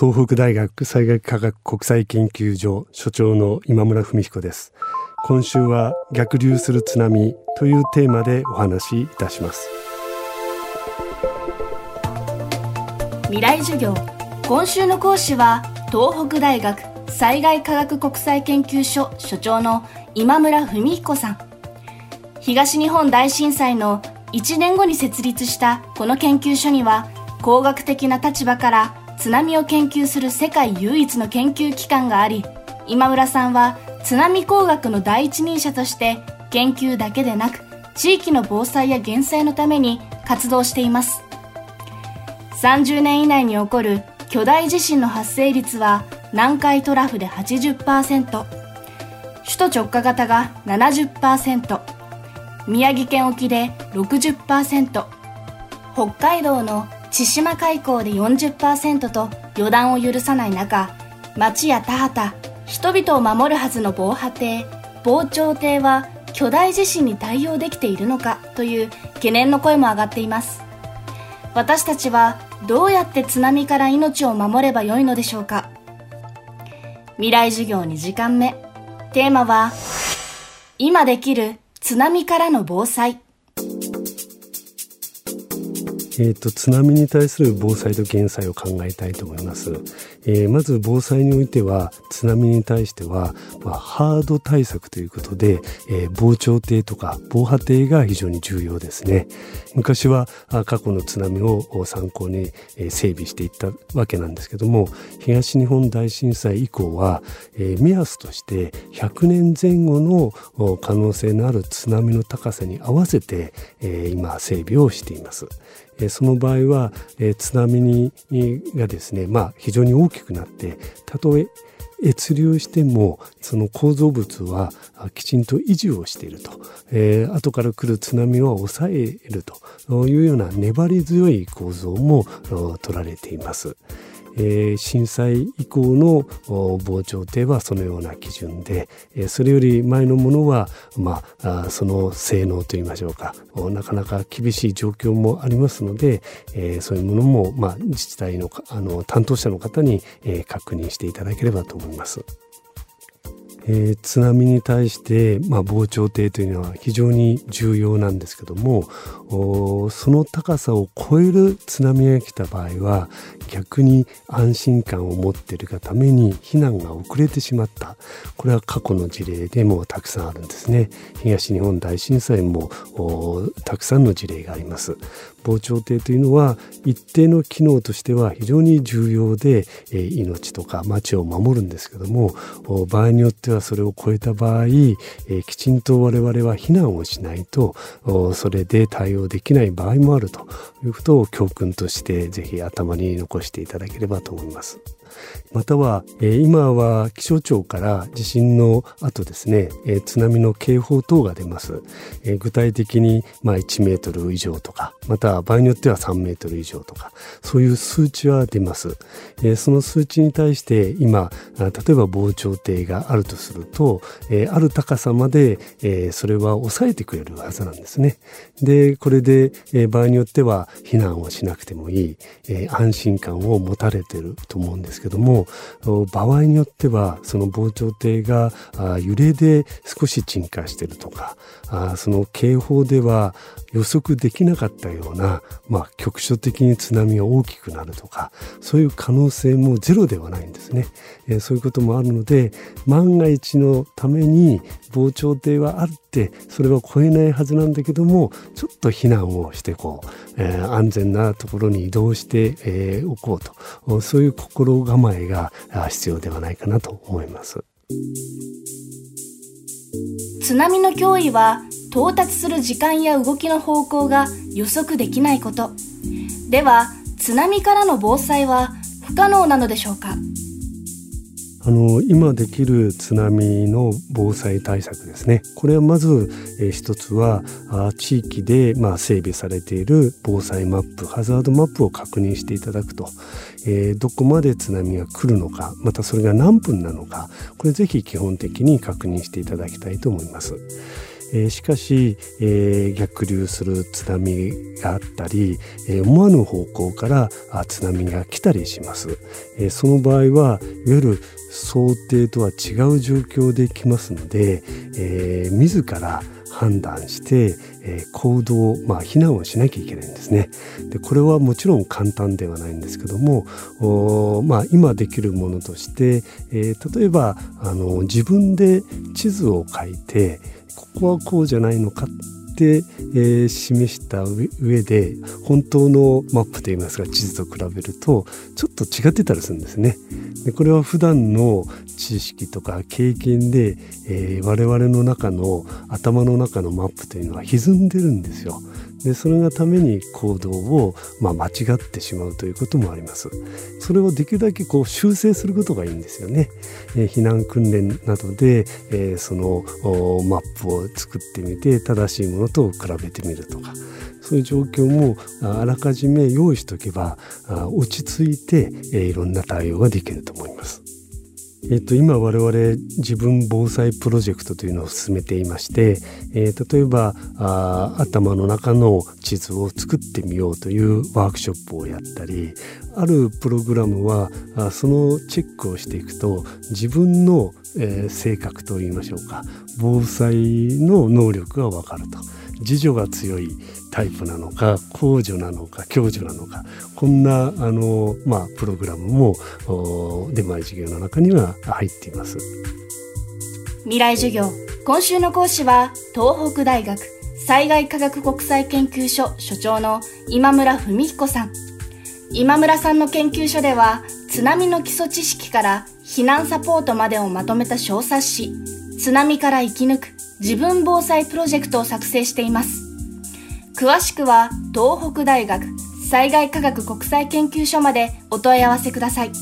[0.00, 4.72] 東北大学災害科学国際研究所所長の今村文彦です。
[5.26, 9.68] 今週は逆流する津波というテーマでお話しいたします。
[13.24, 13.94] 未来授業。
[14.48, 15.60] 今週の講師は
[15.90, 16.80] 東北大学
[17.10, 21.38] 災害科学国際研究所所長の今村文彦さん。
[22.40, 24.00] 東日本大震災の
[24.32, 27.06] 1年後に設立したこの研究所には
[27.42, 32.42] 工学的な立場から津波を研究する世界唯一の研究機関があり
[32.86, 36.18] 今村さんは津波工学の第一人者として
[36.48, 37.60] 研究だけでなく
[37.94, 41.22] 地域の防災や減災のために活動しています。
[42.62, 48.44] 30年以内に起こる巨大地震の発生率は南海トラフで80%
[49.44, 51.80] 首都直下型が70%
[52.68, 55.04] 宮城県沖で60%
[55.94, 60.94] 北海道の千島海溝で40%と予断を許さない中
[61.36, 62.36] 町や田畑
[62.66, 64.64] 人々を守るはずの防波堤
[65.02, 70.62] 防潮堤は巨大地震に対応できているのかという懸念の声も上がっています。
[71.54, 75.70] 私たちはどうやって津波から命を守ればよいのでしょうか。
[77.16, 78.54] 未来授業2時間目。
[79.12, 79.72] テーマは
[80.78, 83.20] 今できる津波からの防災。
[86.22, 89.72] えーと、津波に対する防災と減災を考えたいと思います、
[90.26, 99.26] えー、まず防災においては津波に対しては、まあ、ハード対策ということで、えー、防潮堤とか防波堤が非常に重要ですね。
[99.74, 100.28] 昔は
[100.66, 102.50] 過去の津波を参考に
[102.90, 104.88] 整備していったわけなんですけども
[105.20, 107.22] 東日本大震災以降は、
[107.54, 115.46] えー、目安として100年前後の可能性のある津波の高さに合わせて、えー、今整備をしています。
[116.08, 118.12] その場合は、え津波に
[118.74, 121.48] がですね、まあ、非常に大きくなってたとえ
[122.02, 124.72] 越流してもその構造物は
[125.14, 126.52] きちんと維持をしていると、
[126.90, 129.44] えー、後から来る津波は抑える
[129.88, 132.24] というような粘り強い構造も
[132.82, 133.76] 取られています。
[134.36, 146.22] えー、震災以降の防潮堤はそのような基準で、えー、それより前のものは、まあ、あその性能といいましょうかなかなか厳しい状況もありますので、
[146.54, 152.24] えー、そういうものも、まあ、自治体のあの担当者の方に、えー、確認していただければと思います。
[153.66, 158.88] えー、津波に対して、まあ、防潮堤というのは非常に重要なんですけども
[159.90, 163.08] その高さを超える津波が来た場合は
[163.48, 167.96] 逆に安心感を持っているがために避難が遅れてしまった。
[168.36, 170.90] これは過去の事例でもたくさんあるんですね。
[171.22, 172.70] 東日本大震災も
[173.64, 174.96] たくさんの事例があります。
[175.42, 182.34] 防潮堤というのは一定の機能としては非常に重要で、えー、命とか町を守るんですけども
[182.86, 187.74] 場合によってはそれを超えた場合、え、きちんと我々は避難をしないと
[188.34, 190.46] それで対応できない場合もあると
[190.84, 194.78] いうことを教訓としてぜひ頭に残していただければと思います。
[195.52, 201.82] または、え、今は気象庁から地震の後ですね、え、津波の警報等が出ます、
[202.24, 207.12] え、具体的に、まあ、1メートル以上とかまた場合によっては3メートル以上とか
[207.42, 208.96] そういう数値は出ます、
[209.42, 214.00] え、その数値に対して今例えば防潮堤があるとすると、
[214.30, 218.18] え、ある高さまで、え、それは抑えてくれるはずなんですね。
[218.62, 222.16] でこれで、え、場合によっては避難をしなくてもいい、
[222.48, 225.46] え、安心感を持たれてると思うんですけども
[226.12, 228.52] 場合によってはその防潮堤が
[229.00, 231.36] 揺れで少し沈下してるとか
[231.96, 233.34] その警報では
[233.72, 240.86] 予測できなかったような、まあ、局所的に津波が大きくなるとかそういう可能性もゼロではないんですね、
[241.28, 242.52] えー、そういうこともあるので
[242.86, 244.60] 万が一のために
[244.92, 253.40] 防潮堤はあってそれは超えないはずなんだけどもちょっと避難をしてこう、えー、安全なところに移動して、えー、おこう
[253.86, 255.52] とそういう心構えが
[255.88, 257.64] 必要ではないかなと思います。
[260.42, 265.72] 津波の脅威は到達する時間や動きの方向が予測できないこと。
[266.48, 266.88] では
[267.18, 268.72] 津波からの防災は
[269.06, 270.16] 不可能なのでしょうか？
[271.62, 275.42] あの今できる津波の防災対策ですね。
[275.56, 283.10] これはまず、えー、一つはあ地域で、まあ、整備されている防災マップハザードマップを確認していただくと、
[283.66, 287.28] えー、どこまで津波が来るのかまたそれが何分なのか
[287.58, 290.56] これぜひ基本的に確認していただきたいと思います。
[291.32, 297.28] えー、しかし、えー、逆流する津波があったり、えー、思わぬ方向から
[297.66, 299.18] 津波が来たりします、
[299.58, 301.18] えー、その場合はいわゆる
[301.50, 304.62] 想定とは違う状況で来ますので、
[304.96, 306.22] えー、自ら
[306.52, 310.50] 判断して、えー、行動、まあ、避難をしなきゃいけないんですね。
[310.90, 313.46] でこれはもちろん簡単ではないんですけども、
[314.42, 316.22] まあ、今できるものとして、
[316.52, 318.82] えー、例えばあの自分で
[319.14, 320.40] 地図を書いて
[320.74, 325.14] ここはこうじゃないのかって、えー、示した上で
[325.44, 328.26] 本当のマップといいますか地図と比べると
[328.56, 329.96] ちょっと違ってたりするんですね。
[330.44, 333.76] でこれは普段の知識とか経験で、
[334.08, 338.60] えー、我々の中の頭の中のマップというのは歪んでるんですよ。
[339.04, 343.30] でそれがために行動を、まあ、間違ってしまうということもあります。
[343.80, 346.50] それをできるだけこう修正することがいいんですよね、
[346.96, 349.64] えー、避難訓練などで、えー、その
[350.24, 353.72] マップを作ってみて正しいものと比べてみるとか。
[354.22, 357.18] そういう状況もあらかじめ用意しておけば
[357.48, 360.79] 落ち着いて、えー、いろんな対応ができると思います。
[361.68, 362.52] えっと、今我々
[362.96, 365.98] 自分防災プロジェクトというのを進めていまして、
[366.32, 372.54] えー、例えばあ頭の中の地図を作ってみようというワークショップをやったり
[372.96, 379.42] あるプログラムはあそのチェックをしていくと自分の、えー、性格といいましょうか
[379.78, 382.18] 防災の能力が分かると。
[382.60, 383.50] 自助が強い
[383.90, 386.64] タイプなのか公助なのか共助なのか
[386.94, 389.34] こんなあの、まあ、プログラムも
[390.32, 392.38] 出前授業の中には入っています。
[393.84, 394.50] 未来授業。
[394.84, 397.00] 今週の講師は東北大学
[397.46, 401.52] 災害科学国際研究所所長の今村文彦さん。
[402.32, 408.52] 今村さんの研究所では津波の基礎知識から避難サポートまでをまとめた小冊子。
[408.98, 412.90] 津波から生き抜く自分防災プロジェクトを作成しています。
[413.76, 415.64] 詳しくは東北大学
[416.08, 419.32] 災害科学国際研究所までお問い合わせください。